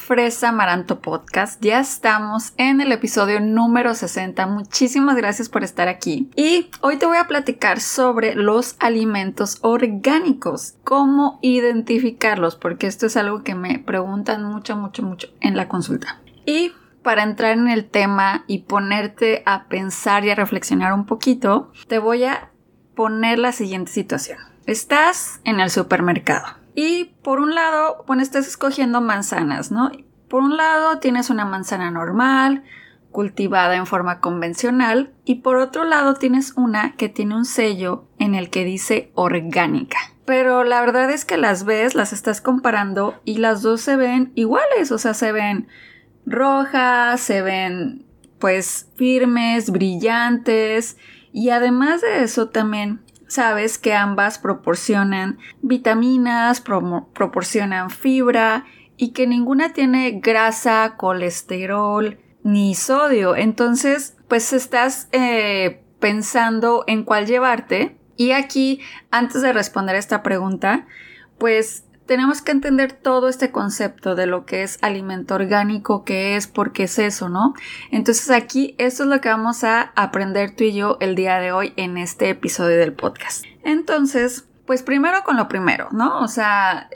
[0.00, 1.62] Fresa Maranto Podcast.
[1.62, 4.46] Ya estamos en el episodio número 60.
[4.46, 6.30] Muchísimas gracias por estar aquí.
[6.34, 13.16] Y hoy te voy a platicar sobre los alimentos orgánicos, cómo identificarlos, porque esto es
[13.16, 16.20] algo que me preguntan mucho, mucho, mucho en la consulta.
[16.46, 16.72] Y
[17.02, 21.98] para entrar en el tema y ponerte a pensar y a reflexionar un poquito, te
[21.98, 22.50] voy a
[22.96, 24.38] poner la siguiente situación.
[24.66, 29.92] Estás en el supermercado y por un lado, bueno, estás escogiendo manzanas, ¿no?
[30.30, 32.64] Por un lado tienes una manzana normal,
[33.10, 38.34] cultivada en forma convencional, y por otro lado tienes una que tiene un sello en
[38.34, 39.98] el que dice orgánica.
[40.24, 44.32] Pero la verdad es que las ves, las estás comparando y las dos se ven
[44.34, 45.68] iguales, o sea, se ven
[46.24, 48.06] rojas, se ven
[48.38, 50.96] pues firmes, brillantes
[51.30, 58.64] y además de eso también sabes que ambas proporcionan vitaminas, proporcionan fibra
[58.96, 63.36] y que ninguna tiene grasa, colesterol ni sodio.
[63.36, 67.96] Entonces, pues estás eh, pensando en cuál llevarte.
[68.16, 70.86] Y aquí, antes de responder esta pregunta,
[71.38, 76.48] pues tenemos que entender todo este concepto de lo que es alimento orgánico, qué es,
[76.48, 77.54] por qué es eso, ¿no?
[77.92, 81.52] Entonces aquí esto es lo que vamos a aprender tú y yo el día de
[81.52, 83.44] hoy en este episodio del podcast.
[83.62, 86.20] Entonces, pues primero con lo primero, ¿no?
[86.20, 86.88] O sea,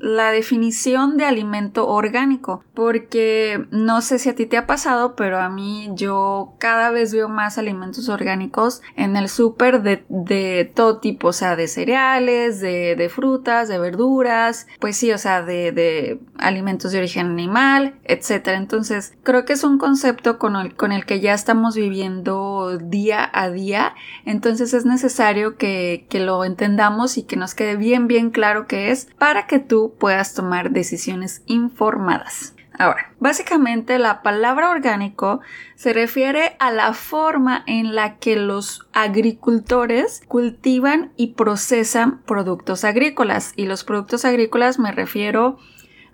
[0.00, 5.38] la definición de alimento orgánico, porque no sé si a ti te ha pasado, pero
[5.38, 11.28] a mí yo cada vez veo más alimentos orgánicos en el súper de, todo tipo,
[11.28, 16.92] o sea, de cereales, de, frutas, de verduras, pues sí, o sea, de, de alimentos
[16.92, 18.52] de origen animal, etc.
[18.54, 22.45] Entonces, creo que es un concepto con el, con el que ya estamos viviendo
[22.78, 23.94] día a día,
[24.24, 28.90] entonces es necesario que, que lo entendamos y que nos quede bien bien claro qué
[28.90, 32.56] es para que tú puedas tomar decisiones informadas.
[32.78, 35.40] Ahora, básicamente la palabra orgánico
[35.76, 43.52] se refiere a la forma en la que los agricultores cultivan y procesan productos agrícolas.
[43.56, 45.56] Y los productos agrícolas me refiero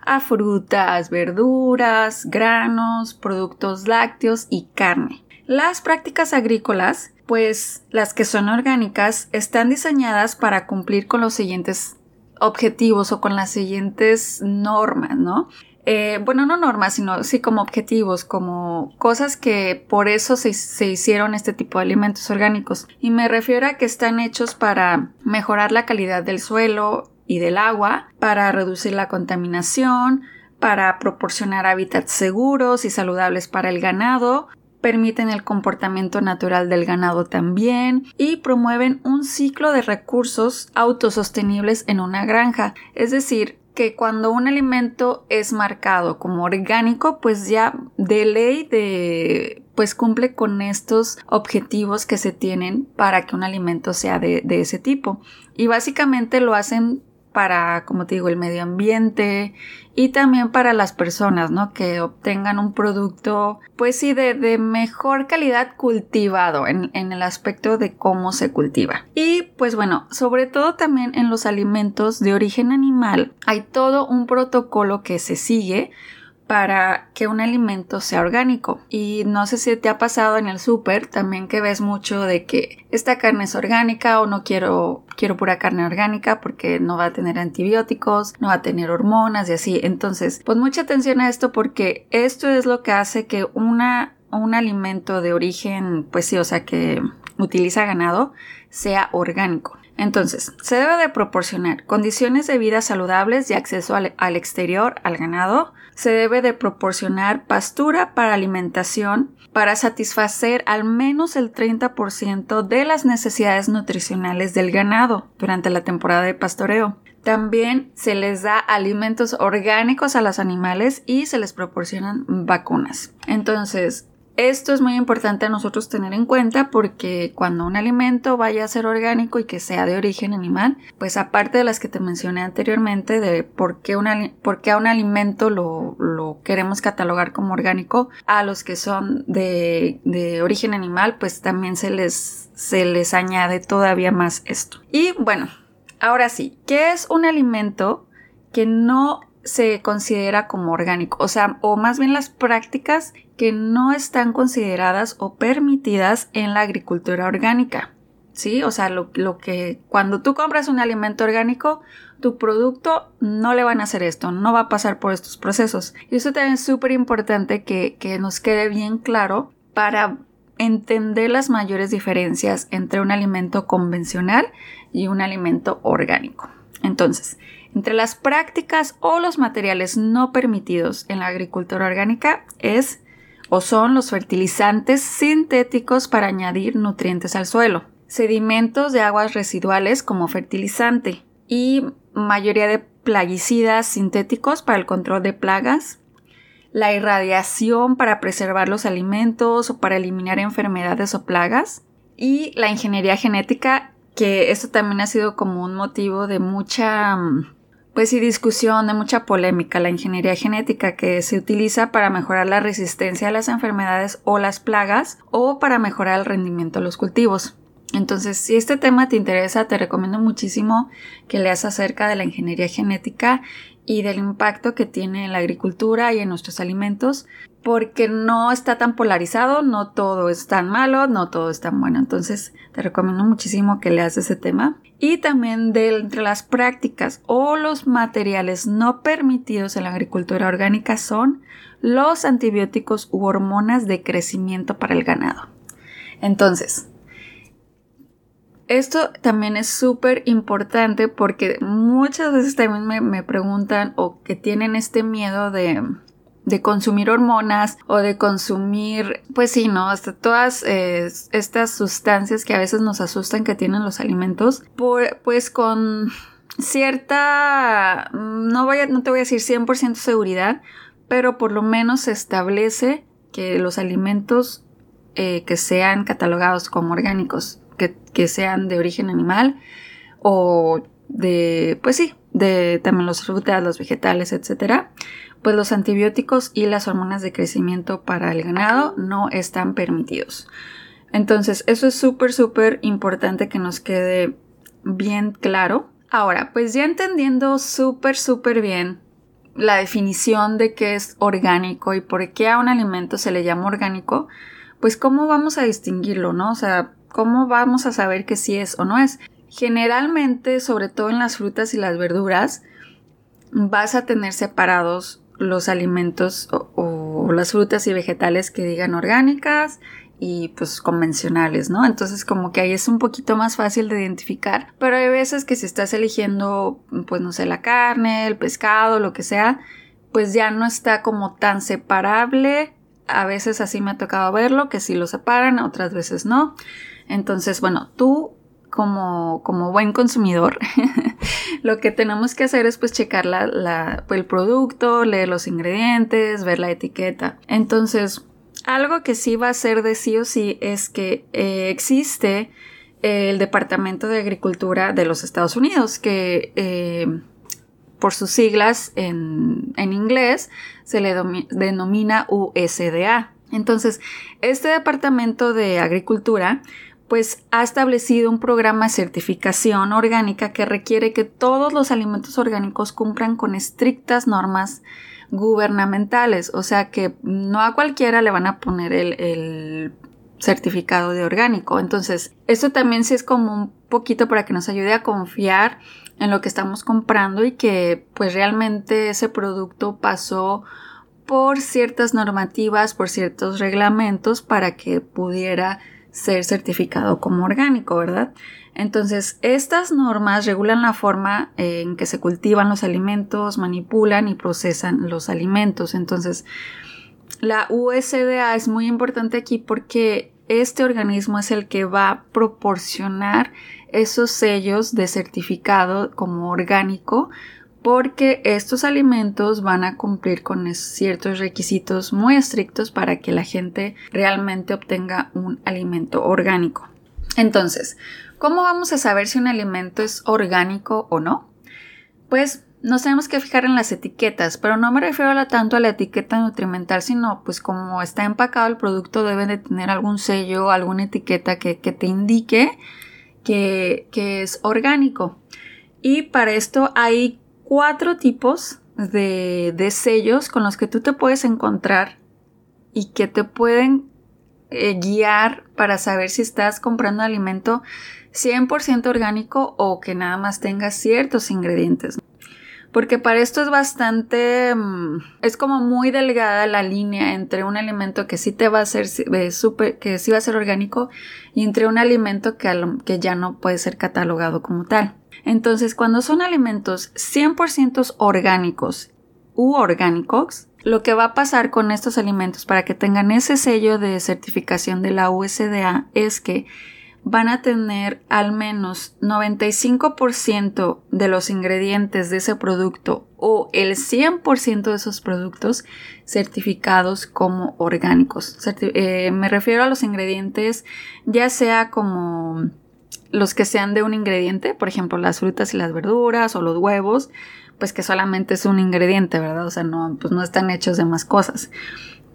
[0.05, 5.22] a frutas, verduras, granos, productos lácteos y carne.
[5.45, 11.95] Las prácticas agrícolas pues las que son orgánicas están diseñadas para cumplir con los siguientes
[12.39, 15.47] objetivos o con las siguientes normas, ¿no?
[15.85, 20.87] Eh, bueno, no normas, sino sí como objetivos, como cosas que por eso se, se,
[20.87, 22.87] hicieron este tipo de alimentos orgánicos.
[22.99, 27.57] Y me refiero a que están hechos para mejorar la calidad del suelo y del
[27.57, 30.23] agua, para reducir la contaminación,
[30.59, 34.47] para proporcionar hábitats seguros y saludables para el ganado,
[34.83, 42.01] permiten el comportamiento natural del ganado también y promueven un ciclo de recursos autosostenibles en
[42.01, 42.73] una granja.
[42.93, 49.63] Es decir, que cuando un alimento es marcado como orgánico, pues ya de ley de
[49.73, 54.59] pues cumple con estos objetivos que se tienen para que un alimento sea de, de
[54.59, 55.21] ese tipo.
[55.55, 57.01] Y básicamente lo hacen
[57.33, 59.53] para, como te digo, el medio ambiente
[59.95, 61.73] y también para las personas, ¿no?
[61.73, 68.31] Que obtengan un producto, pues sí, de, mejor calidad cultivado en, el aspecto de cómo
[68.31, 69.05] se cultiva.
[69.15, 74.25] Y pues bueno, sobre todo también en los alimentos de origen animal hay todo un
[74.25, 75.91] protocolo que se sigue
[76.47, 78.81] para que un alimento sea orgánico.
[78.89, 82.45] Y no sé si te ha pasado en el súper también que ves mucho de
[82.45, 87.05] que esta carne es orgánica o no quiero quiero pura carne orgánica porque no va
[87.05, 89.79] a tener antibióticos, no va a tener hormonas y así.
[89.83, 94.55] Entonces, pues mucha atención a esto porque esto es lo que hace que una un
[94.55, 97.01] alimento de origen, pues sí, o sea, que
[97.37, 98.33] utiliza ganado,
[98.69, 99.77] sea orgánico.
[99.97, 105.73] Entonces, se debe de proporcionar condiciones de vida saludables y acceso al, exterior al ganado.
[105.95, 113.05] Se debe de proporcionar pastura para alimentación para satisfacer al menos el 30% de las
[113.05, 116.97] necesidades nutricionales del ganado durante la temporada de pastoreo.
[117.23, 123.13] También se les da alimentos orgánicos a los animales y se les proporcionan vacunas.
[123.27, 128.63] Entonces, esto es muy importante a nosotros tener en cuenta porque cuando un alimento vaya
[128.63, 131.99] a ser orgánico y que sea de origen animal, pues aparte de las que te
[131.99, 133.97] mencioné anteriormente de por qué,
[134.41, 139.23] por qué a un alimento lo, lo, queremos catalogar como orgánico, a los que son
[139.27, 144.79] de, de origen animal, pues también se les, se les añade todavía más esto.
[144.91, 145.47] Y bueno,
[146.03, 148.09] Ahora sí, ¿qué es un alimento
[148.51, 151.17] que no se considera como orgánico?
[151.19, 156.61] O sea, o más bien las prácticas que no están consideradas o permitidas en la
[156.61, 157.91] agricultura orgánica.
[158.31, 158.63] ¿Sí?
[158.63, 161.81] O sea, lo, que cuando tú compras un alimento orgánico,
[162.19, 165.93] tu producto no le van a hacer esto, no va a pasar por estos procesos.
[166.09, 170.17] Y eso también es súper importante que, que nos quede bien claro para
[170.57, 174.47] entender las mayores diferencias entre un alimento convencional
[174.91, 176.49] y un alimento orgánico.
[176.81, 177.37] Entonces,
[177.75, 183.01] entre las prácticas o los materiales no permitidos en la agricultura orgánica es
[183.49, 190.27] o son los fertilizantes sintéticos para añadir nutrientes al suelo, sedimentos de aguas residuales como
[190.27, 195.99] fertilizante y mayoría de plaguicidas sintéticos para el control de plagas,
[196.71, 201.83] la irradiación para preservar los alimentos o para eliminar enfermedades o plagas
[202.17, 207.17] y la ingeniería genética, que esto también ha sido como un motivo de mucha
[207.93, 212.59] pues sí discusión, de mucha polémica, la ingeniería genética que se utiliza para mejorar la
[212.59, 217.55] resistencia a las enfermedades o las plagas o para mejorar el rendimiento de los cultivos.
[217.93, 220.89] Entonces, si este tema te interesa, te recomiendo muchísimo
[221.27, 223.43] que leas acerca de la ingeniería genética
[223.85, 227.27] y del impacto que tiene en la agricultura y en nuestros alimentos,
[227.63, 231.99] porque no está tan polarizado, no todo es tan malo, no todo es tan bueno.
[231.99, 234.77] Entonces, te recomiendo muchísimo que leas ese tema.
[234.99, 240.97] Y también de entre las prácticas o los materiales no permitidos en la agricultura orgánica
[240.97, 241.41] son
[241.81, 245.49] los antibióticos u hormonas de crecimiento para el ganado.
[246.21, 246.89] Entonces,
[248.67, 255.03] esto también es súper importante porque muchas veces también me, preguntan o que tienen este
[255.03, 255.83] miedo de,
[256.61, 259.89] consumir hormonas o de consumir, pues sí, ¿no?
[259.89, 265.49] Hasta todas eh, estas sustancias que a veces nos asustan que tienen los alimentos, pues
[265.49, 266.11] con
[266.57, 270.61] cierta, no, voy no te voy a decir 100% seguridad,
[271.09, 274.63] pero por lo menos se establece que los alimentos
[275.15, 279.59] eh, que sean catalogados como orgánicos que, sean de origen animal
[280.19, 284.91] o de, pues sí, de también los frutas, los vegetales, etcétera,
[285.41, 290.47] pues los antibióticos y las hormonas de crecimiento para el ganado no están permitidos.
[291.11, 294.35] Entonces, eso es súper, súper importante que nos quede
[294.83, 295.89] bien claro.
[296.09, 298.99] Ahora, pues ya entendiendo súper, súper bien
[299.55, 303.67] la definición de qué es orgánico y por qué a un alimento se le llama
[303.67, 304.27] orgánico,
[304.79, 306.51] pues cómo vamos a distinguirlo, ¿no?
[306.51, 309.19] O sea, ¿Cómo vamos a saber que sí es o no es?
[309.47, 312.63] Generalmente, sobre todo en las frutas y las verduras,
[313.51, 319.79] vas a tener separados los alimentos o, las frutas y vegetales que digan orgánicas
[320.19, 321.85] y pues convencionales, ¿no?
[321.85, 325.55] Entonces como que ahí es un poquito más fácil de identificar, pero hay veces que
[325.55, 329.59] si estás eligiendo pues no sé, la carne, el pescado, lo que sea,
[330.11, 332.73] pues ya no está como tan separable.
[333.07, 336.55] A veces así me ha tocado verlo, que sí lo separan, otras veces no.
[337.13, 338.31] Entonces, bueno, tú
[338.71, 340.57] como, como buen consumidor,
[341.61, 346.57] lo que tenemos que hacer es pues checar la, el producto, leer los ingredientes, ver
[346.57, 347.37] la etiqueta.
[347.47, 348.25] Entonces,
[348.65, 352.49] algo que sí va a ser de sí o sí es que eh, existe
[353.03, 357.21] el Departamento de Agricultura de los Estados Unidos, que eh,
[357.99, 360.49] por sus siglas en, en inglés
[360.83, 361.13] se le
[361.51, 363.33] denomina USDA.
[363.51, 364.01] Entonces,
[364.41, 366.63] este Departamento de Agricultura
[367.13, 372.91] pues ha establecido un programa de certificación orgánica que requiere que todos los alimentos orgánicos
[372.91, 374.81] cumplan con estrictas normas
[375.29, 379.93] gubernamentales, o sea que no a cualquiera le van a poner el,
[380.39, 381.79] certificado de orgánico.
[381.79, 385.77] Entonces, esto también sí es como un poquito para que nos ayude a confiar
[386.17, 390.63] en lo que estamos comprando y que pues realmente ese producto pasó
[391.27, 395.77] por ciertas normativas, por ciertos reglamentos para que pudiera
[396.13, 398.33] ser certificado como orgánico, ¿verdad?
[398.75, 405.09] Entonces, estas normas regulan la forma en que se cultivan los alimentos, manipulan y procesan
[405.09, 405.95] los alimentos.
[405.95, 406.45] Entonces,
[407.41, 413.51] la USDA es muy importante aquí porque este organismo es el que va a proporcionar
[413.91, 417.29] esos sellos de certificado como orgánico
[417.83, 423.95] porque estos alimentos van a cumplir con ciertos requisitos muy estrictos para que la gente
[424.11, 426.87] realmente obtenga un alimento orgánico.
[427.35, 427.97] Entonces,
[428.37, 431.49] ¿cómo vamos a saber si un alimento es orgánico o no?
[432.29, 435.89] Pues nos tenemos que fijar en las etiquetas, pero no me refiero tanto a la
[435.89, 441.03] etiqueta nutrimental, sino pues como está empacado el producto debe de tener algún sello, alguna
[441.03, 442.77] etiqueta que, te indique
[443.43, 445.37] que, que es orgánico.
[446.01, 447.39] Y para esto hay
[447.73, 452.19] cuatro tipos de, de sellos con los que tú te puedes encontrar
[452.93, 454.11] y que te pueden
[454.69, 457.81] eh, guiar para saber si estás comprando alimento
[458.31, 462.19] 100% orgánico o que nada más tenga ciertos ingredientes.
[462.93, 468.27] Porque para esto es bastante, mm, es como muy delgada la línea entre un alimento
[468.27, 471.09] que sí te va a ser eh, que sí va a ser orgánico
[471.55, 472.71] y entre un alimento que,
[473.03, 475.15] que ya no puede ser catalogado como tal.
[475.43, 479.11] Entonces, cuando son alimentos 100% orgánicos
[479.55, 483.97] u orgánicos, lo que va a pasar con estos alimentos para que tengan ese sello
[483.97, 486.67] de certificación de la USDA es que
[487.25, 494.81] van a tener al menos 95% de los ingredientes de ese producto o el 100%
[494.81, 495.85] de esos productos
[496.25, 498.57] certificados como orgánicos.
[498.81, 500.83] Eh, me refiero a los ingredientes
[501.25, 502.69] ya sea como
[503.31, 506.77] los que sean de un ingrediente, por ejemplo las frutas y las verduras o los
[506.77, 507.29] huevos,
[507.79, 509.65] pues que solamente es un ingrediente, ¿verdad?
[509.65, 511.71] O sea, no, pues no están hechos de más cosas.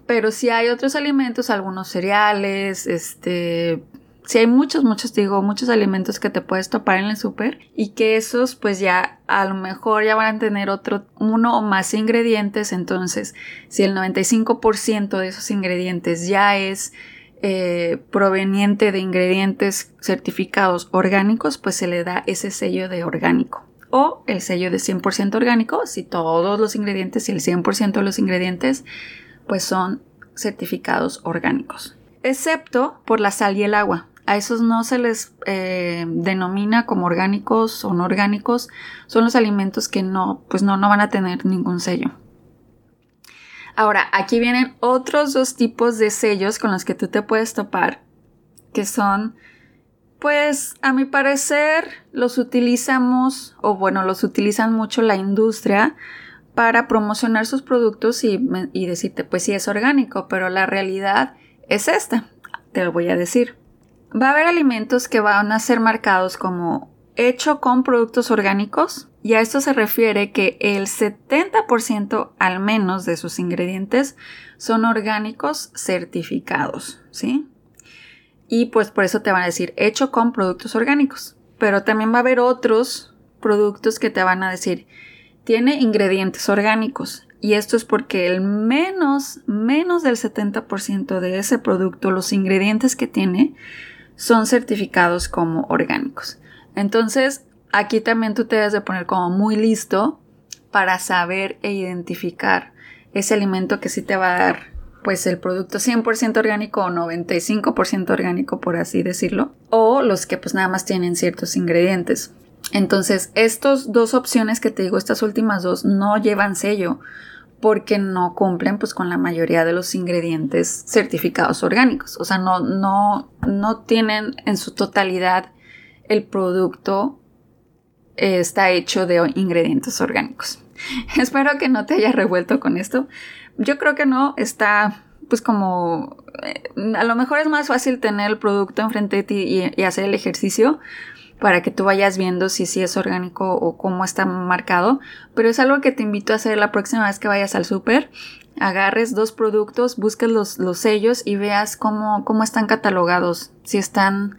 [0.05, 3.83] Pero si hay otros alimentos, algunos cereales, este,
[4.29, 7.93] si hay muchos, muchos, digo, muchos alimentos que te puedes topar en el súper y
[7.93, 11.95] que esos pues ya a lo mejor ya van a tener otro, uno o más
[11.95, 13.33] ingredientes, entonces
[13.69, 16.93] si el 95% de esos ingredientes ya es
[17.41, 24.23] eh, proveniente de ingredientes certificados orgánicos, pues se le da ese sello de orgánico o
[24.27, 28.85] el sello de 100% orgánico si todos los ingredientes y el 100% de los ingredientes
[29.47, 30.03] pues son
[30.35, 34.07] certificados orgánicos excepto por la sal y el agua.
[34.29, 38.69] A esos no se les eh, denomina como orgánicos o no orgánicos.
[39.07, 42.11] Son los alimentos que no, pues no, no van a tener ningún sello.
[43.75, 48.03] Ahora, aquí vienen otros dos tipos de sellos con los que tú te puedes topar,
[48.71, 49.35] que son,
[50.19, 55.95] pues, a mi parecer, los utilizamos, o bueno, los utilizan mucho la industria
[56.53, 58.39] para promocionar sus productos y,
[58.73, 61.33] y decirte, pues sí es orgánico, pero la realidad
[61.67, 62.29] es esta,
[62.73, 63.57] te lo voy a decir.
[64.15, 69.33] Va a haber alimentos que van a ser marcados como hecho con productos orgánicos y
[69.33, 74.15] a esto se refiere que el 70% al menos de sus ingredientes
[74.57, 77.47] son orgánicos certificados, ¿sí?
[78.47, 81.35] Y pues por eso te van a decir hecho con productos orgánicos.
[81.59, 84.87] Pero también va a haber otros productos que te van a decir
[85.43, 92.11] tiene ingredientes orgánicos y esto es porque el menos, menos del 70% de ese producto,
[92.11, 93.55] los ingredientes que tiene,
[94.19, 96.39] son certificados como orgánicos.
[96.75, 100.19] Entonces, aquí también tú te debes de poner como muy listo
[100.71, 102.73] para saber e identificar
[103.13, 104.59] ese alimento que sí te va a dar
[105.05, 110.53] pues el producto 100% orgánico o 95% orgánico por así decirlo o los que pues
[110.53, 112.33] nada más tienen ciertos ingredientes.
[112.73, 116.99] Entonces, estas dos opciones que te digo, estas últimas dos, no llevan sello
[117.61, 122.17] porque no cumplen pues con la mayoría de los ingredientes certificados orgánicos.
[122.19, 125.51] O sea, no, no, no tienen en su totalidad
[126.07, 127.19] el producto
[128.15, 130.59] eh, está hecho de ingredientes orgánicos.
[131.17, 133.07] Espero que no te haya revuelto con esto.
[133.57, 136.63] Yo creo que no, está pues como eh,
[136.95, 140.15] a lo mejor es más fácil tener el producto enfrente de ti y hacer el
[140.15, 140.79] ejercicio
[141.39, 144.99] para que tú vayas viendo si sí es orgánico o cómo está marcado,
[145.33, 148.09] pero es algo que te invito a hacer la próxima vez que vayas al súper.
[148.59, 154.37] Agarres dos productos, busques los, los sellos y veas cómo, cómo están catalogados, si están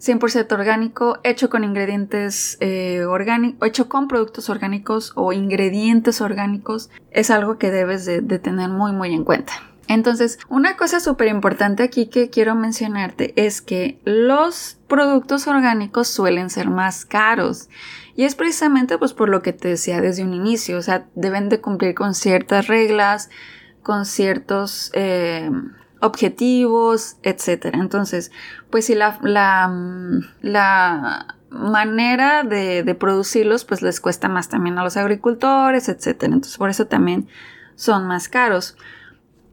[0.00, 7.30] 100% orgánico, hecho con ingredientes eh, orgánicos, hecho con productos orgánicos o ingredientes orgánicos, es
[7.30, 9.52] algo que debes de tener muy muy en cuenta.
[9.88, 16.50] Entonces, una cosa súper importante aquí que quiero mencionarte es que los productos orgánicos suelen
[16.50, 17.68] ser más caros.
[18.16, 21.48] Y es precisamente pues por lo que te decía desde un inicio, o sea, deben
[21.48, 23.30] de cumplir con ciertas reglas,
[23.82, 25.50] con ciertos eh,
[26.00, 27.66] objetivos, etc.
[27.74, 28.32] Entonces,
[28.70, 29.70] pues si la, la,
[30.40, 36.24] la manera de, de, producirlos pues les cuesta más también a los agricultores, etc.
[36.24, 37.28] Entonces, por eso también
[37.76, 38.76] son más caros.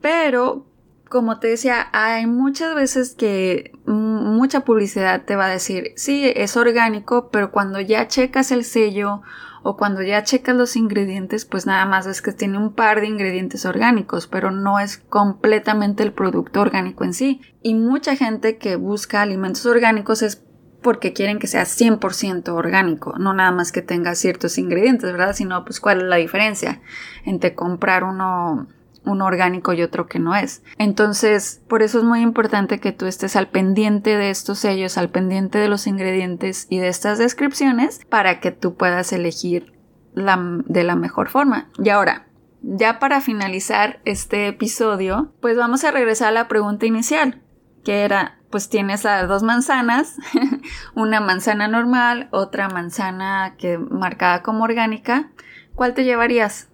[0.03, 0.65] Pero,
[1.07, 6.57] como te decía, hay muchas veces que mucha publicidad te va a decir, sí, es
[6.57, 9.21] orgánico, pero cuando ya checas el sello
[9.63, 13.07] o cuando ya checas los ingredientes, pues nada más es que tiene un par de
[13.07, 17.39] ingredientes orgánicos, pero no es completamente el producto orgánico en sí.
[17.61, 20.43] Y mucha gente que busca alimentos orgánicos es
[20.81, 25.33] porque quieren que sea 100% orgánico, no nada más que tenga ciertos ingredientes, ¿verdad?
[25.33, 26.81] Sino pues cuál es la diferencia
[27.23, 28.67] entre comprar uno
[29.05, 30.63] uno orgánico y otro que no es.
[30.77, 35.09] Entonces, por eso es muy importante que tú estés al pendiente de estos sellos, al
[35.09, 39.73] pendiente de los ingredientes y de estas descripciones para que tú puedas elegir
[40.15, 41.69] de la mejor forma.
[41.83, 42.27] Y ahora,
[42.61, 47.41] ya para finalizar este episodio, pues vamos a regresar a la pregunta inicial,
[47.83, 50.15] que era, pues tienes las dos manzanas,
[50.95, 55.31] una manzana normal, otra manzana que marcada como orgánica,
[55.75, 56.69] ¿cuál te llevarías?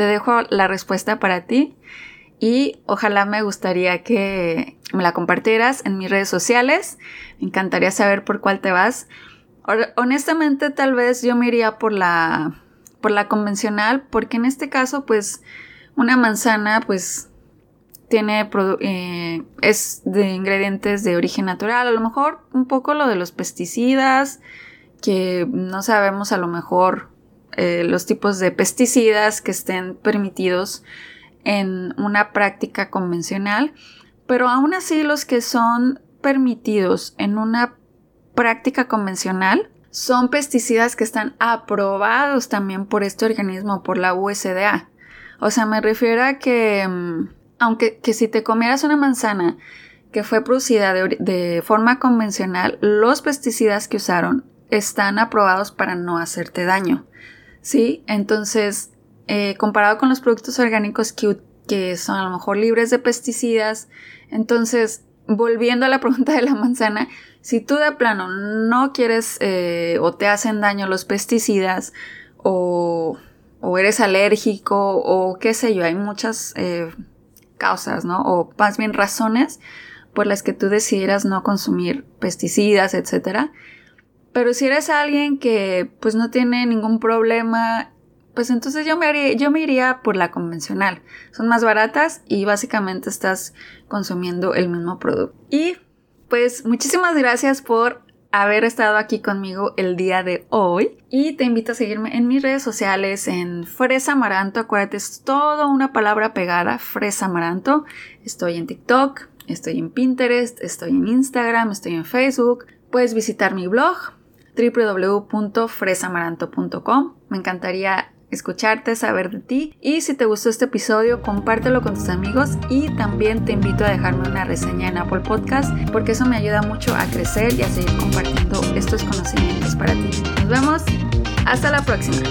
[0.00, 1.76] Te dejo la respuesta para ti
[2.38, 6.96] y ojalá me gustaría que me la compartieras en mis redes sociales.
[7.38, 9.08] Me encantaría saber por cuál te vas.
[9.98, 12.62] Honestamente, tal vez yo me iría por la
[13.02, 15.42] por la convencional, porque en este caso, pues,
[15.96, 17.28] una manzana, pues,
[18.08, 18.48] tiene,
[18.80, 23.32] eh, es de ingredientes de origen natural, a lo mejor un poco lo de los
[23.32, 24.40] pesticidas,
[25.02, 27.10] que no sabemos a lo mejor
[27.56, 30.82] eh, los tipos de pesticidas que estén permitidos
[31.44, 33.72] en una práctica convencional,
[34.26, 37.74] pero aún así los que son permitidos en una
[38.34, 44.88] práctica convencional son pesticidas que están aprobados también por este organismo, por la USDA.
[45.40, 47.28] O sea, me refiero a que, mm,
[47.58, 49.56] aunque que si te comieras una manzana
[50.12, 56.64] que fue producida de, forma convencional, los pesticidas que usaron están aprobados para no hacerte
[56.64, 57.06] daño.
[57.62, 58.04] ¿Sí?
[58.06, 58.90] Entonces,
[59.26, 61.38] eh, comparado con los productos orgánicos que,
[61.68, 63.88] que son a lo mejor libres de pesticidas,
[64.30, 67.08] entonces, volviendo a la pregunta de la manzana,
[67.40, 71.92] si tú de plano no quieres eh, o te hacen daño los pesticidas
[72.36, 73.18] o,
[73.78, 76.90] eres alérgico o qué sé yo, hay muchas eh,
[77.58, 78.22] causas, ¿no?
[78.22, 79.60] O más bien razones
[80.14, 83.50] por las que tú decidieras no consumir pesticidas, etc.
[84.32, 87.92] Pero si eres alguien que pues no tiene ningún problema,
[88.34, 91.02] pues entonces yo me, yo me iría por la convencional.
[91.32, 93.54] Son más baratas y básicamente estás
[93.88, 95.36] consumiendo el mismo producto.
[95.50, 95.76] Y
[96.28, 101.72] pues muchísimas gracias por haber estado aquí conmigo el día de hoy y te invito
[101.72, 106.78] a seguirme en mis redes sociales en Fresa Amaranto, acuérdate es toda una palabra pegada,
[106.78, 107.84] Fresa Amaranto,
[108.24, 113.66] estoy en TikTok, estoy en Pinterest, estoy en Instagram, estoy en Facebook, puedes visitar mi
[113.66, 114.19] blog
[114.56, 119.76] www.fresamaranto.com, me encantaría escucharte, saber de ti.
[119.80, 123.90] Y si te gustó este episodio, compártelo con tus amigos y también te invito a
[123.90, 127.68] dejarme una reseña en Apple Podcast porque eso me ayuda mucho a crecer y a
[127.68, 130.10] seguir compartiendo estos conocimientos para ti.
[130.40, 130.82] Nos vemos.
[131.46, 132.28] Hasta la próxima.